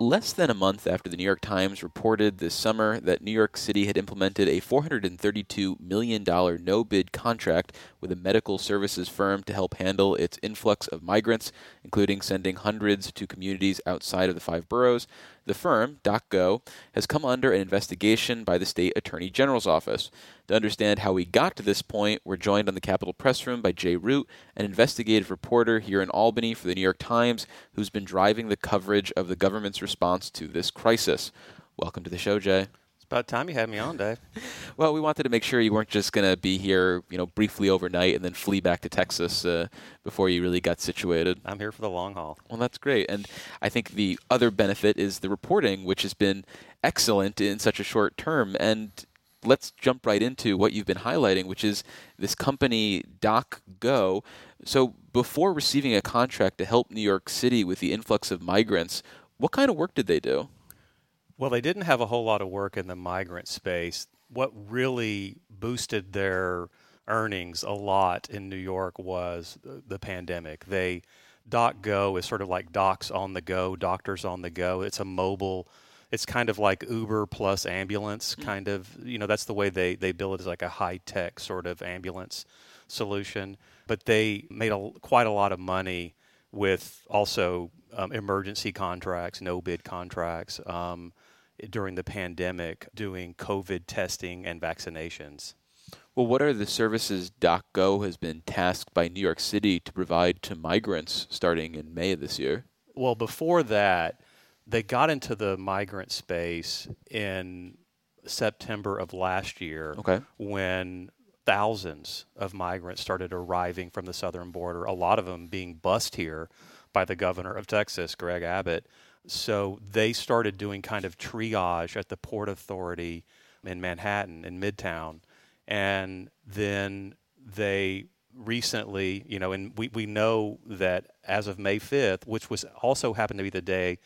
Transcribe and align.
less 0.00 0.32
than 0.32 0.50
a 0.50 0.54
month 0.54 0.86
after 0.86 1.10
the 1.10 1.16
New 1.16 1.24
York 1.24 1.40
Times 1.40 1.82
reported 1.82 2.38
this 2.38 2.54
summer 2.54 3.00
that 3.00 3.22
New 3.22 3.32
York 3.32 3.56
City 3.56 3.86
had 3.86 3.96
implemented 3.96 4.48
a 4.48 4.60
$432 4.60 5.80
million 5.80 6.24
no 6.62 6.84
bid 6.84 7.12
contract 7.12 7.72
with 8.00 8.12
a 8.12 8.16
medical 8.16 8.58
services 8.58 9.08
firm 9.08 9.42
to 9.44 9.52
help 9.52 9.74
handle 9.74 10.14
its 10.14 10.38
influx 10.42 10.86
of 10.88 11.02
migrants, 11.02 11.52
including 11.82 12.20
sending 12.20 12.56
hundreds 12.56 13.10
to 13.12 13.26
communities 13.26 13.80
outside 13.86 14.28
of 14.28 14.34
the 14.34 14.40
five 14.40 14.68
boroughs, 14.68 15.06
the 15.46 15.54
firm, 15.54 15.98
DocGo, 16.04 16.60
has 16.92 17.06
come 17.06 17.24
under 17.24 17.52
an 17.52 17.60
investigation 17.60 18.44
by 18.44 18.58
the 18.58 18.66
state 18.66 18.92
attorney 18.96 19.30
general's 19.30 19.66
office. 19.66 20.10
To 20.46 20.54
understand 20.54 21.00
how 21.00 21.12
we 21.12 21.24
got 21.24 21.56
to 21.56 21.62
this 21.62 21.82
point, 21.82 22.20
we're 22.24 22.36
joined 22.36 22.68
on 22.68 22.74
the 22.74 22.80
Capitol 22.80 23.14
Press 23.14 23.46
Room 23.46 23.62
by 23.62 23.72
Jay 23.72 23.96
Root, 23.96 24.28
an 24.56 24.64
investigative 24.64 25.30
reporter 25.30 25.80
here 25.80 26.02
in 26.02 26.10
Albany 26.10 26.54
for 26.54 26.68
the 26.68 26.74
New 26.74 26.82
York 26.82 26.98
Times, 26.98 27.46
who's 27.72 27.90
been 27.90 28.04
driving 28.04 28.48
the 28.48 28.56
coverage 28.56 29.10
of 29.12 29.28
the 29.28 29.36
government's 29.36 29.82
response 29.82 30.30
to 30.30 30.46
this 30.48 30.70
crisis. 30.70 31.32
Welcome 31.78 32.04
to 32.04 32.10
the 32.10 32.18
show, 32.18 32.38
Jay. 32.38 32.68
About 33.10 33.26
time 33.26 33.48
you 33.48 33.54
had 33.54 33.70
me 33.70 33.78
on, 33.78 33.96
Dave. 33.96 34.20
well, 34.76 34.92
we 34.92 35.00
wanted 35.00 35.22
to 35.22 35.30
make 35.30 35.42
sure 35.42 35.62
you 35.62 35.72
weren't 35.72 35.88
just 35.88 36.12
going 36.12 36.30
to 36.30 36.36
be 36.36 36.58
here, 36.58 37.02
you 37.08 37.16
know, 37.16 37.24
briefly 37.24 37.70
overnight 37.70 38.14
and 38.14 38.22
then 38.22 38.34
flee 38.34 38.60
back 38.60 38.82
to 38.82 38.90
Texas 38.90 39.46
uh, 39.46 39.68
before 40.04 40.28
you 40.28 40.42
really 40.42 40.60
got 40.60 40.78
situated. 40.78 41.40
I'm 41.42 41.58
here 41.58 41.72
for 41.72 41.80
the 41.80 41.88
long 41.88 42.12
haul. 42.12 42.38
Well, 42.50 42.58
that's 42.58 42.76
great. 42.76 43.06
And 43.08 43.26
I 43.62 43.70
think 43.70 43.92
the 43.92 44.18
other 44.28 44.50
benefit 44.50 44.98
is 44.98 45.20
the 45.20 45.30
reporting, 45.30 45.84
which 45.84 46.02
has 46.02 46.12
been 46.12 46.44
excellent 46.84 47.40
in 47.40 47.58
such 47.58 47.80
a 47.80 47.84
short 47.84 48.18
term. 48.18 48.58
And 48.60 48.92
let's 49.42 49.70
jump 49.70 50.04
right 50.04 50.22
into 50.22 50.58
what 50.58 50.74
you've 50.74 50.84
been 50.84 50.98
highlighting, 50.98 51.46
which 51.46 51.64
is 51.64 51.84
this 52.18 52.34
company, 52.34 53.04
DocGo. 53.20 54.22
So, 54.66 54.94
before 55.14 55.54
receiving 55.54 55.94
a 55.94 56.02
contract 56.02 56.58
to 56.58 56.66
help 56.66 56.90
New 56.90 57.00
York 57.00 57.30
City 57.30 57.64
with 57.64 57.80
the 57.80 57.94
influx 57.94 58.30
of 58.30 58.42
migrants, 58.42 59.02
what 59.38 59.52
kind 59.52 59.70
of 59.70 59.76
work 59.76 59.94
did 59.94 60.08
they 60.08 60.20
do? 60.20 60.50
Well, 61.38 61.50
they 61.50 61.60
didn't 61.60 61.82
have 61.82 62.00
a 62.00 62.06
whole 62.06 62.24
lot 62.24 62.42
of 62.42 62.48
work 62.48 62.76
in 62.76 62.88
the 62.88 62.96
migrant 62.96 63.48
space. 63.48 64.06
What 64.28 64.52
really 64.54 65.36
boosted 65.48 66.12
their 66.12 66.68
earnings 67.06 67.62
a 67.62 67.70
lot 67.70 68.28
in 68.28 68.48
New 68.48 68.56
York 68.56 68.98
was 68.98 69.56
the 69.62 69.98
pandemic. 69.98 70.66
They 70.66 71.02
DocGo 71.48 72.18
is 72.18 72.26
sort 72.26 72.42
of 72.42 72.48
like 72.48 72.72
docs 72.72 73.10
on 73.10 73.32
the 73.32 73.40
go, 73.40 73.76
doctors 73.76 74.24
on 74.24 74.42
the 74.42 74.50
go. 74.50 74.82
It's 74.82 75.00
a 75.00 75.04
mobile 75.04 75.68
it's 76.10 76.24
kind 76.24 76.48
of 76.48 76.58
like 76.58 76.84
Uber 76.88 77.26
plus 77.26 77.66
ambulance 77.66 78.34
mm. 78.34 78.44
kind 78.44 78.68
of 78.68 78.88
you 79.04 79.18
know 79.18 79.26
that's 79.26 79.44
the 79.44 79.54
way 79.54 79.68
they 79.68 79.94
they 79.94 80.12
bill 80.12 80.34
it 80.34 80.40
as 80.40 80.46
like 80.46 80.62
a 80.62 80.68
high 80.68 80.98
tech 81.04 81.40
sort 81.40 81.66
of 81.66 81.82
ambulance 81.82 82.44
solution 82.86 83.56
but 83.86 84.04
they 84.04 84.46
made 84.50 84.72
a, 84.72 84.90
quite 85.00 85.26
a 85.26 85.30
lot 85.30 85.52
of 85.52 85.58
money 85.58 86.14
with 86.52 87.02
also 87.08 87.70
um, 87.94 88.12
emergency 88.12 88.72
contracts 88.72 89.40
no 89.40 89.60
bid 89.60 89.84
contracts 89.84 90.60
um, 90.66 91.12
during 91.70 91.94
the 91.94 92.04
pandemic 92.04 92.88
doing 92.94 93.34
COVID 93.34 93.84
testing 93.86 94.46
and 94.46 94.60
vaccinations. 94.60 95.54
Well, 96.14 96.26
what 96.26 96.42
are 96.42 96.52
the 96.52 96.66
services 96.66 97.30
DocGo 97.30 98.04
has 98.04 98.16
been 98.16 98.42
tasked 98.44 98.92
by 98.92 99.08
New 99.08 99.20
York 99.20 99.40
City 99.40 99.78
to 99.80 99.92
provide 99.92 100.42
to 100.42 100.56
migrants 100.56 101.26
starting 101.30 101.74
in 101.74 101.94
May 101.94 102.12
of 102.12 102.20
this 102.20 102.38
year? 102.38 102.64
Well, 102.94 103.14
before 103.14 103.62
that, 103.62 104.20
they 104.66 104.82
got 104.82 105.10
into 105.10 105.34
the 105.34 105.56
migrant 105.56 106.10
space 106.10 106.88
in 107.10 107.78
September 108.26 108.98
of 108.98 109.12
last 109.12 109.60
year 109.60 109.94
okay. 109.98 110.20
when 110.36 111.10
thousands 111.46 112.26
of 112.36 112.52
migrants 112.52 113.00
started 113.00 113.32
arriving 113.32 113.88
from 113.88 114.04
the 114.04 114.12
southern 114.12 114.50
border, 114.50 114.84
a 114.84 114.92
lot 114.92 115.18
of 115.18 115.24
them 115.24 115.46
being 115.46 115.74
bussed 115.74 116.16
here 116.16 116.48
by 116.92 117.04
the 117.04 117.16
governor 117.16 117.52
of 117.52 117.66
Texas, 117.66 118.14
Greg 118.14 118.42
Abbott. 118.42 118.86
So 119.26 119.78
they 119.82 120.12
started 120.12 120.56
doing 120.56 120.82
kind 120.82 121.04
of 121.04 121.18
triage 121.18 121.96
at 121.96 122.08
the 122.08 122.16
Port 122.16 122.48
Authority 122.48 123.24
in 123.64 123.80
Manhattan, 123.80 124.44
in 124.44 124.60
Midtown. 124.60 125.20
And 125.66 126.30
then 126.46 127.14
they 127.44 128.06
recently, 128.34 129.24
you 129.26 129.38
know, 129.38 129.52
and 129.52 129.76
we, 129.76 129.88
we 129.88 130.06
know 130.06 130.58
that 130.66 131.08
as 131.24 131.46
of 131.46 131.58
May 131.58 131.78
5th, 131.78 132.26
which 132.26 132.48
was 132.48 132.64
also 132.82 133.12
happened 133.12 133.38
to 133.38 133.44
be 133.44 133.50
the 133.50 133.60
day 133.60 133.98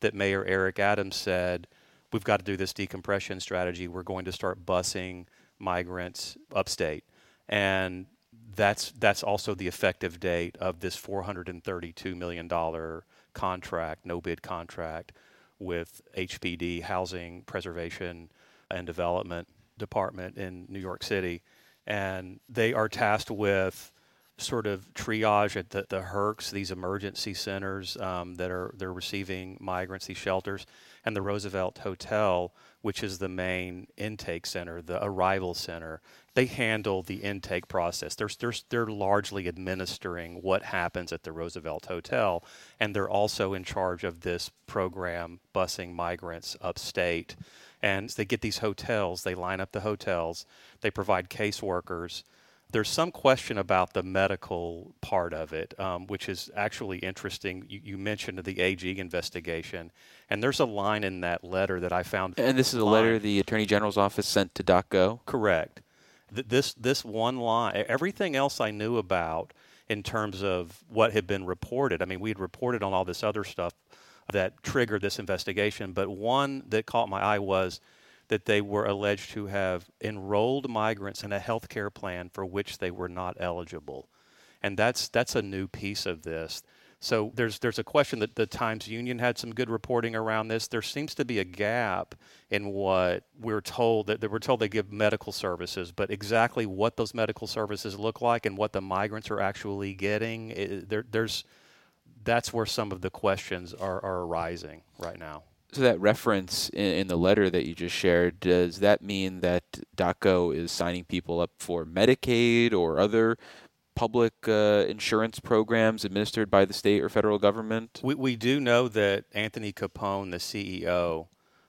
that 0.00 0.14
Mayor 0.14 0.44
Eric 0.44 0.78
Adams 0.78 1.16
said, 1.16 1.66
we've 2.12 2.24
got 2.24 2.38
to 2.38 2.44
do 2.44 2.56
this 2.56 2.72
decompression 2.72 3.40
strategy. 3.40 3.88
We're 3.88 4.02
going 4.02 4.24
to 4.24 4.32
start 4.32 4.64
busing 4.64 5.26
migrants 5.58 6.36
upstate. 6.54 7.04
And 7.48 8.06
that's 8.54 8.92
that's 8.92 9.22
also 9.22 9.54
the 9.54 9.68
effective 9.68 10.18
date 10.18 10.56
of 10.58 10.80
this 10.80 10.98
$432 10.98 12.16
million 12.16 12.48
contract, 13.34 14.04
no 14.04 14.20
bid 14.20 14.42
contract 14.42 15.12
with 15.58 16.00
HPD, 16.16 16.82
Housing 16.82 17.42
Preservation 17.42 18.30
and 18.70 18.86
Development 18.86 19.46
Department 19.78 20.36
in 20.36 20.66
New 20.68 20.78
York 20.78 21.02
City. 21.02 21.42
And 21.86 22.40
they 22.48 22.72
are 22.72 22.88
tasked 22.88 23.30
with 23.30 23.92
sort 24.40 24.66
of 24.66 24.92
triage 24.94 25.56
at 25.56 25.70
the, 25.70 25.86
the 25.88 26.00
HERRCs, 26.00 26.50
these 26.50 26.70
emergency 26.70 27.34
centers 27.34 27.96
um, 27.98 28.34
that 28.36 28.50
are 28.50 28.74
they're 28.76 28.92
receiving 28.92 29.56
migrants, 29.60 30.06
these 30.06 30.16
shelters, 30.16 30.66
and 31.04 31.16
the 31.16 31.22
Roosevelt 31.22 31.78
Hotel, 31.78 32.52
which 32.82 33.02
is 33.02 33.18
the 33.18 33.28
main 33.28 33.86
intake 33.96 34.46
center, 34.46 34.82
the 34.82 35.02
arrival 35.04 35.54
center. 35.54 36.00
They 36.34 36.46
handle 36.46 37.02
the 37.02 37.16
intake 37.16 37.68
process. 37.68 38.14
They're, 38.14 38.28
they're, 38.38 38.54
they're 38.68 38.86
largely 38.86 39.48
administering 39.48 40.42
what 40.42 40.62
happens 40.64 41.12
at 41.12 41.24
the 41.24 41.32
Roosevelt 41.32 41.86
Hotel, 41.86 42.44
and 42.78 42.94
they're 42.94 43.10
also 43.10 43.52
in 43.52 43.64
charge 43.64 44.04
of 44.04 44.20
this 44.20 44.50
program, 44.66 45.40
busing 45.54 45.92
migrants 45.94 46.56
upstate. 46.60 47.36
And 47.82 48.10
they 48.10 48.26
get 48.26 48.42
these 48.42 48.58
hotels, 48.58 49.22
they 49.22 49.34
line 49.34 49.60
up 49.60 49.72
the 49.72 49.80
hotels, 49.80 50.44
they 50.82 50.90
provide 50.90 51.30
caseworkers 51.30 52.22
there's 52.72 52.88
some 52.88 53.10
question 53.10 53.58
about 53.58 53.92
the 53.92 54.02
medical 54.02 54.94
part 55.00 55.32
of 55.32 55.52
it, 55.52 55.78
um, 55.78 56.06
which 56.06 56.28
is 56.28 56.50
actually 56.54 56.98
interesting. 56.98 57.64
You, 57.68 57.80
you, 57.82 57.98
mentioned 57.98 58.38
the 58.38 58.60
AG 58.60 58.98
investigation, 58.98 59.90
and 60.28 60.42
there's 60.42 60.60
a 60.60 60.64
line 60.64 61.04
in 61.04 61.20
that 61.20 61.44
letter 61.44 61.80
that 61.80 61.92
I 61.92 62.02
found. 62.02 62.34
And 62.38 62.58
this 62.58 62.72
is 62.72 62.80
a 62.80 62.84
letter 62.84 63.18
the 63.18 63.40
Attorney 63.40 63.66
General's 63.66 63.96
office 63.96 64.26
sent 64.26 64.54
to 64.56 64.62
DocGo? 64.62 65.20
Correct. 65.26 65.82
Th- 66.34 66.46
this, 66.46 66.74
this 66.74 67.04
one 67.04 67.38
line, 67.38 67.84
everything 67.88 68.36
else 68.36 68.60
I 68.60 68.70
knew 68.70 68.96
about 68.96 69.52
in 69.88 70.02
terms 70.02 70.42
of 70.42 70.84
what 70.88 71.12
had 71.12 71.26
been 71.26 71.44
reported, 71.44 72.00
I 72.00 72.04
mean, 72.04 72.20
we 72.20 72.30
had 72.30 72.38
reported 72.38 72.82
on 72.82 72.92
all 72.92 73.04
this 73.04 73.24
other 73.24 73.44
stuff 73.44 73.74
that 74.32 74.62
triggered 74.62 75.02
this 75.02 75.18
investigation, 75.18 75.92
but 75.92 76.08
one 76.08 76.62
that 76.68 76.86
caught 76.86 77.08
my 77.08 77.20
eye 77.20 77.40
was 77.40 77.80
that 78.30 78.44
they 78.44 78.60
were 78.60 78.86
alleged 78.86 79.32
to 79.32 79.46
have 79.46 79.90
enrolled 80.00 80.70
migrants 80.70 81.24
in 81.24 81.32
a 81.32 81.40
health 81.40 81.68
care 81.68 81.90
plan 81.90 82.30
for 82.32 82.46
which 82.46 82.78
they 82.78 82.90
were 82.90 83.08
not 83.08 83.36
eligible. 83.40 84.08
And 84.62 84.76
that's, 84.76 85.08
that's 85.08 85.34
a 85.34 85.42
new 85.42 85.66
piece 85.66 86.06
of 86.06 86.22
this. 86.22 86.62
So 87.00 87.32
there's, 87.34 87.58
there's 87.58 87.80
a 87.80 87.84
question 87.84 88.20
that 88.20 88.36
the 88.36 88.46
Times 88.46 88.86
Union 88.86 89.18
had 89.18 89.36
some 89.36 89.52
good 89.52 89.68
reporting 89.68 90.14
around 90.14 90.46
this. 90.46 90.68
There 90.68 90.80
seems 90.80 91.14
to 91.16 91.24
be 91.24 91.40
a 91.40 91.44
gap 91.44 92.14
in 92.50 92.68
what 92.68 93.24
we're 93.40 93.62
told 93.62 94.06
that, 94.06 94.20
that 94.20 94.30
we're 94.30 94.38
told 94.38 94.60
they 94.60 94.68
give 94.68 94.92
medical 94.92 95.32
services, 95.32 95.90
but 95.90 96.10
exactly 96.12 96.66
what 96.66 96.96
those 96.96 97.14
medical 97.14 97.48
services 97.48 97.98
look 97.98 98.20
like 98.20 98.46
and 98.46 98.56
what 98.56 98.72
the 98.72 98.82
migrants 98.82 99.30
are 99.30 99.40
actually 99.40 99.94
getting, 99.94 100.50
it, 100.50 100.88
there, 100.88 101.04
there's, 101.10 101.42
that's 102.22 102.52
where 102.52 102.66
some 102.66 102.92
of 102.92 103.00
the 103.00 103.10
questions 103.10 103.74
are, 103.74 104.04
are 104.04 104.20
arising 104.20 104.82
right 104.98 105.18
now. 105.18 105.42
So 105.72 105.82
that 105.82 106.00
reference 106.00 106.68
in, 106.70 106.94
in, 106.94 107.06
the 107.06 107.16
letter 107.16 107.48
that 107.48 107.66
you 107.66 107.74
just 107.74 107.94
shared, 107.94 108.40
does 108.40 108.80
that 108.80 109.02
mean 109.02 109.40
that 109.40 109.62
DocGo 109.96 110.54
is 110.54 110.72
signing 110.72 111.04
people 111.04 111.40
up 111.40 111.52
for 111.58 111.84
Medicaid 111.84 112.72
or 112.72 112.98
other 112.98 113.36
public 113.94 114.32
uh, 114.48 114.84
insurance 114.88 115.38
programs 115.38 116.04
administered 116.04 116.50
by 116.50 116.64
the 116.64 116.72
state 116.72 117.02
or 117.02 117.08
federal 117.08 117.38
government? 117.38 118.00
We, 118.02 118.14
we 118.14 118.34
do 118.34 118.58
know 118.58 118.88
that 118.88 119.26
Anthony 119.32 119.72
Capone, 119.72 120.32
the 120.32 120.38
CEO 120.38 121.28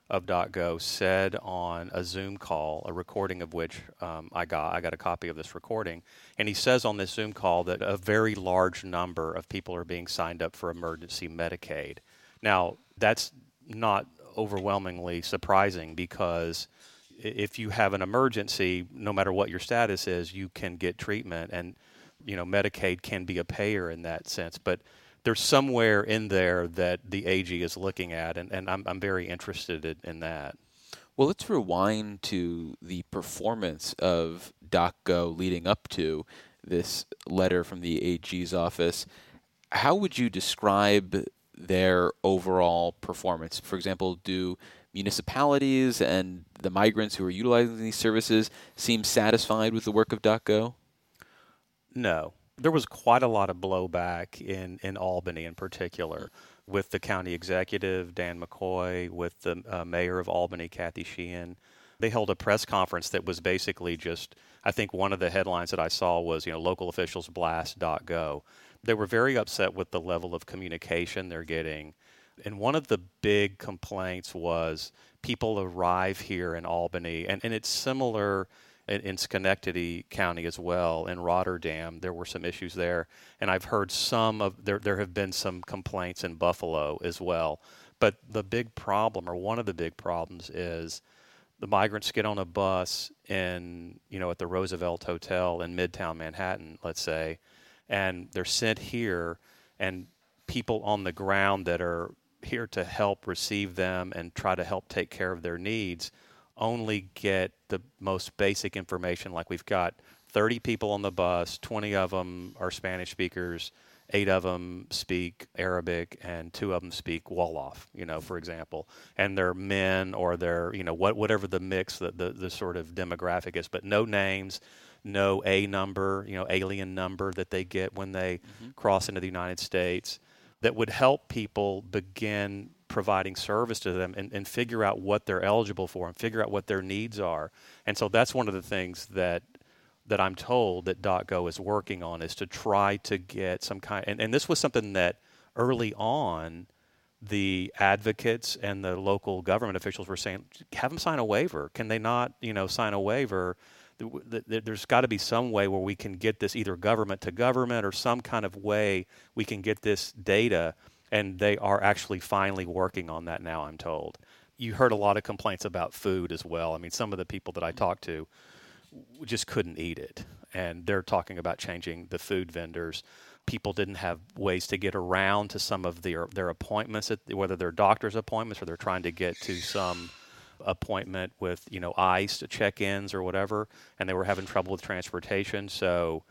of 0.10 0.26
DocGo, 0.26 0.82
said 0.82 1.36
on 1.42 1.92
a 1.94 2.04
Zoom 2.04 2.38
call, 2.38 2.84
a 2.88 2.94
recording 2.94 3.42
of 3.42 3.54
which 3.54 3.82
um, 4.02 4.30
I 4.34 4.46
got, 4.46 4.74
I 4.74 4.82
got 4.82 4.94
a 4.94 4.98
copy 4.98 5.28
of 5.28 5.36
this 5.36 5.54
recording, 5.54 6.02
and 6.40 6.48
he 6.48 6.54
says 6.54 6.86
on 6.86 6.98
this 6.98 7.12
Zoom 7.12 7.34
call 7.34 7.64
that 7.66 7.82
a 7.82 7.98
very 7.98 8.34
large 8.34 8.84
number 8.84 9.32
of 9.32 9.48
people 9.48 9.76
are 9.76 9.86
being 9.86 10.08
signed 10.08 10.42
up 10.42 10.56
for 10.56 10.72
emergency 10.72 11.30
Medicaid. 11.30 12.00
Now, 12.42 12.78
that's 12.98 13.32
not 13.72 14.06
overwhelmingly 14.38 15.22
surprising 15.22 15.96
because 15.96 16.68
if 17.18 17.60
you 17.60 17.70
have 17.70 17.94
an 17.94 18.02
emergency, 18.02 18.88
no 18.94 19.14
matter 19.14 19.32
what 19.32 19.50
your 19.50 19.60
status 19.60 20.08
is, 20.08 20.34
you 20.34 20.50
can 20.50 20.78
get 20.78 20.98
treatment, 20.98 21.52
and 21.54 21.76
you 22.26 22.36
know 22.36 22.46
Medicaid 22.46 23.02
can 23.02 23.26
be 23.26 23.38
a 23.38 23.44
payer 23.44 23.90
in 23.90 24.02
that 24.04 24.28
sense. 24.28 24.58
But 24.58 24.82
there's 25.24 25.40
somewhere 25.40 26.02
in 26.02 26.30
there 26.30 26.68
that 26.68 27.00
the 27.08 27.26
AG 27.26 27.62
is 27.62 27.78
looking 27.78 28.14
at, 28.14 28.38
and, 28.38 28.52
and 28.52 28.70
I'm 28.70 28.84
I'm 28.86 29.00
very 29.00 29.28
interested 29.28 29.98
in, 30.04 30.20
that. 30.22 30.56
Well, 31.16 31.28
let's 31.28 31.50
rewind 31.50 32.24
to 32.24 32.76
the 32.82 33.04
performance 33.12 33.94
of 34.00 34.54
DocGo 34.68 35.38
leading 35.38 35.68
up 35.68 35.88
to 35.90 36.26
this 36.66 37.06
letter 37.28 37.64
from 37.64 37.82
the 37.82 38.02
AG's 38.04 38.54
office. 38.54 39.06
How 39.72 39.96
would 39.96 40.18
you 40.18 40.30
describe 40.30 41.26
their 41.68 42.12
overall 42.24 42.94
performance? 42.94 43.60
For 43.60 43.76
example, 43.76 44.16
do 44.16 44.58
municipalities 44.94 46.02
and 46.02 46.46
the 46.62 46.70
migrants 46.70 47.16
who 47.16 47.26
are 47.26 47.30
utilizing 47.30 47.78
these 47.78 47.96
services 47.96 48.50
seem 48.76 49.04
satisfied 49.04 49.74
with 49.74 49.86
the 49.86 49.92
work 49.92 50.12
of 50.12 50.22
DocGo? 50.22 50.76
No. 51.94 52.34
There 52.58 52.72
was 52.72 52.86
quite 52.86 53.24
a 53.24 53.28
lot 53.28 53.50
of 53.50 53.58
blowback 53.58 54.40
in, 54.42 54.80
in 54.84 54.98
Albany 54.98 55.46
in 55.46 55.56
particular 55.56 56.30
with 56.68 56.92
the 56.92 57.00
county 57.00 57.34
executive, 57.34 58.14
Dan 58.14 58.40
McCoy, 58.40 59.10
with 59.10 59.42
the 59.42 59.64
uh, 59.68 59.86
mayor 59.86 60.20
of 60.20 60.30
Albany, 60.30 60.68
Kathy 60.68 61.04
Sheehan. 61.04 61.58
They 62.00 62.10
held 62.10 62.30
a 62.30 62.36
press 62.36 62.66
conference 62.66 63.10
that 63.10 63.26
was 63.26 63.40
basically 63.40 63.98
just, 63.98 64.36
I 64.64 64.72
think 64.72 64.94
one 64.94 65.14
of 65.14 65.20
the 65.20 65.30
headlines 65.30 65.72
that 65.72 65.80
I 65.80 65.88
saw 65.88 66.20
was, 66.20 66.46
you 66.46 66.52
know, 66.52 66.60
local 66.60 66.90
officials 66.90 67.28
blast 67.28 67.78
DocGo. 67.78 68.42
They 68.84 68.94
were 68.94 69.06
very 69.06 69.38
upset 69.38 69.74
with 69.74 69.92
the 69.92 70.02
level 70.02 70.34
of 70.34 70.46
communication 70.46 71.30
they're 71.30 71.44
getting. 71.44 71.94
And 72.44 72.58
one 72.58 72.76
of 72.76 72.88
the 72.88 72.98
big 72.98 73.58
complaints 73.58 74.34
was 74.34 74.92
people 75.22 75.60
arrive 75.60 76.22
here 76.22 76.56
in 76.56 76.66
Albany, 76.66 77.28
and, 77.28 77.42
and 77.44 77.54
it's 77.54 77.70
similar 77.70 78.48
in, 78.88 79.02
in 79.02 79.18
Schenectady 79.18 80.06
County 80.10 80.46
as 80.46 80.58
well. 80.58 81.06
In 81.06 81.20
Rotterdam, 81.20 82.00
there 82.00 82.14
were 82.14 82.26
some 82.26 82.46
issues 82.46 82.74
there, 82.74 83.08
and 83.40 83.52
I've 83.52 83.66
heard 83.66 83.92
some 83.92 84.42
of 84.42 84.66
there. 84.66 84.80
There 84.80 84.98
have 84.98 85.14
been 85.14 85.32
some 85.32 85.62
complaints 85.62 86.24
in 86.24 86.36
Buffalo 86.36 86.98
as 87.04 87.22
well. 87.22 87.62
But 88.00 88.16
the 88.28 88.44
big 88.44 88.74
problem, 88.74 89.30
or 89.30 89.36
one 89.36 89.60
of 89.60 89.68
the 89.68 89.74
big 89.74 89.96
problems, 89.96 90.50
is 90.50 91.02
the 91.60 91.68
migrants 91.68 92.12
get 92.12 92.26
on 92.26 92.40
a 92.40 92.46
bus 92.46 93.12
in 93.30 94.00
you 94.10 94.20
know 94.20 94.32
at 94.32 94.40
the 94.40 94.48
Roosevelt 94.48 95.04
Hotel 95.04 95.62
in 95.62 95.76
Midtown 95.76 96.18
Manhattan, 96.18 96.80
let's 96.84 97.02
say, 97.02 97.40
and 97.92 98.30
they're 98.32 98.46
sent 98.46 98.80
here, 98.80 99.38
and 99.78 100.08
people 100.48 100.82
on 100.84 101.04
the 101.04 101.12
ground 101.12 101.68
that 101.68 101.82
are 101.82 102.12
here 102.42 102.66
to 102.66 102.84
help 102.84 103.28
receive 103.28 103.76
them 103.76 104.12
and 104.16 104.34
try 104.34 104.56
to 104.56 104.64
help 104.64 104.88
take 104.88 105.12
care 105.12 105.32
of 105.32 105.44
their 105.44 105.60
needs 105.60 106.12
only 106.58 107.10
get 107.16 107.52
the 107.70 107.82
most 108.00 108.36
basic 108.38 108.78
information. 108.78 109.32
Like 109.32 109.50
we've 109.50 109.66
got 109.66 109.96
30 110.30 110.60
people 110.60 110.92
on 110.92 111.02
the 111.02 111.12
bus, 111.12 111.58
20 111.58 111.96
of 111.96 112.12
them 112.12 112.56
are 112.60 112.72
Spanish 112.72 113.12
speakers, 113.12 113.72
eight 114.12 114.30
of 114.30 114.44
them 114.44 114.88
speak 114.92 115.48
Arabic, 115.58 116.20
and 116.22 116.54
two 116.54 116.74
of 116.74 116.82
them 116.82 116.92
speak 116.92 117.26
Wolof, 117.26 117.88
you 117.94 118.06
know, 118.06 118.22
for 118.22 118.38
example. 118.38 118.88
And 119.18 119.38
they're 119.38 119.54
men 119.54 120.14
or 120.14 120.38
they're, 120.38 120.74
you 120.74 120.84
know, 120.84 120.94
what, 120.94 121.16
whatever 121.16 121.48
the 121.48 121.60
mix, 121.60 121.98
the, 121.98 122.12
the, 122.12 122.30
the 122.30 122.50
sort 122.50 122.78
of 122.78 122.94
demographic 122.94 123.56
is, 123.56 123.68
but 123.68 123.84
no 123.84 124.06
names, 124.06 124.62
no 125.04 125.42
A 125.46 125.68
number, 125.68 126.26
you 126.28 126.36
know, 126.36 126.46
alien 126.50 126.94
number 126.96 127.32
that 127.34 127.50
they 127.50 127.64
get 127.64 127.96
when 127.96 128.12
they 128.12 128.40
mm-hmm. 128.40 128.72
cross 128.76 129.10
into 129.10 129.22
the 129.22 129.28
United 129.28 129.60
States 129.60 130.20
that 130.62 130.76
would 130.76 130.90
help 130.90 131.28
people 131.28 131.82
begin 131.82 132.70
providing 132.88 133.36
service 133.36 133.80
to 133.80 133.94
them 133.94 134.14
and, 134.18 134.32
and 134.34 134.48
figure 134.48 134.84
out 134.84 135.00
what 135.00 135.26
they're 135.26 135.42
eligible 135.42 135.88
for 135.88 136.08
and 136.08 136.16
figure 136.16 136.42
out 136.42 136.52
what 136.52 136.68
their 136.68 136.82
needs 136.82 137.20
are. 137.20 137.52
And 137.86 137.98
so 137.98 138.10
that's 138.10 138.36
one 138.36 138.48
of 138.48 138.54
the 138.54 138.62
things 138.62 139.08
that 139.08 139.44
that 140.08 140.20
I'm 140.20 140.36
told 140.36 140.86
that 140.86 141.02
DocGo 141.02 141.48
is 141.48 141.60
working 141.60 142.04
on 142.04 142.22
is 142.22 142.36
to 142.36 142.46
try 142.46 142.98
to 142.98 143.18
get 143.18 143.64
some 143.64 143.80
kind 143.80 144.04
and, 144.08 144.20
and 144.20 144.34
this 144.34 144.50
was 144.50 144.60
something 144.60 144.94
that 144.94 145.20
early 145.56 145.94
on 145.94 146.68
the 147.22 147.72
advocates 147.80 148.58
and 148.62 148.84
the 148.84 148.96
local 148.96 149.42
government 149.42 149.78
officials 149.78 150.08
were 150.08 150.18
saying 150.18 150.44
have 150.74 150.90
them 150.90 150.98
sign 150.98 151.20
a 151.20 151.24
waiver 151.24 151.70
can 151.74 151.88
they 151.88 152.00
not 152.00 152.34
you 152.42 152.52
know 152.52 152.66
sign 152.68 152.94
a 152.94 153.00
waiver 153.00 153.56
there's 154.26 154.86
got 154.86 155.02
to 155.02 155.08
be 155.08 155.18
some 155.18 155.52
way 155.52 155.68
where 155.68 155.82
we 155.82 155.96
can 155.96 156.14
get 156.14 156.40
this 156.40 156.56
either 156.56 156.76
government 156.76 157.22
to 157.22 157.32
government 157.32 157.86
or 157.86 157.92
some 157.92 158.22
kind 158.22 158.46
of 158.46 158.56
way 158.56 159.06
we 159.36 159.46
can 159.46 159.62
get 159.62 159.82
this 159.82 160.12
data 160.14 160.74
and 161.12 161.40
they 161.40 161.58
are 161.58 161.82
actually 161.84 162.20
finally 162.20 162.66
working 162.66 163.10
on 163.10 163.26
that 163.26 163.42
now 163.42 163.64
i'm 163.64 163.78
told. 163.78 164.18
You 164.58 164.76
heard 164.76 164.92
a 164.92 164.96
lot 164.96 165.18
of 165.18 165.24
complaints 165.24 165.66
about 165.66 165.94
food 165.94 166.32
as 166.32 166.46
well. 166.46 166.74
I 166.74 166.78
mean 166.78 166.92
some 166.92 167.12
of 167.12 167.18
the 167.18 167.26
people 167.26 167.54
that 167.54 167.64
i 167.64 167.72
talked 167.72 168.04
to 168.06 168.28
just 169.24 169.48
couldn't 169.48 169.80
eat 169.80 170.00
it 170.00 170.26
and 170.54 170.86
they're 170.86 171.02
talking 171.02 171.38
about 171.38 171.58
changing 171.58 172.08
the 172.10 172.20
food 172.20 172.52
vendors. 172.52 173.04
People 173.46 173.74
didn't 173.74 173.96
have 173.96 174.20
ways 174.38 174.68
to 174.68 174.78
get 174.78 174.96
around 174.96 175.50
to 175.50 175.60
some 175.60 175.86
of 175.86 176.02
their 176.02 176.28
their 176.34 176.50
appointments 176.50 177.12
whether 177.28 177.56
they're 177.56 177.72
doctor's 177.72 178.16
appointments 178.16 178.62
or 178.62 178.66
they're 178.66 178.78
trying 178.78 179.04
to 179.04 179.12
get 179.12 179.36
to 179.42 179.56
some 179.56 180.10
appointment 180.66 181.34
with 181.40 181.68
you 181.70 181.80
know 181.80 181.94
ICE 181.98 182.38
to 182.40 182.48
check-ins 182.48 183.14
or 183.14 183.24
whatever, 183.24 183.68
and 184.00 184.08
they 184.08 184.14
were 184.14 184.26
having 184.26 184.46
trouble 184.46 184.72
with 184.72 184.82
transportation, 184.82 185.70
so 185.70 186.24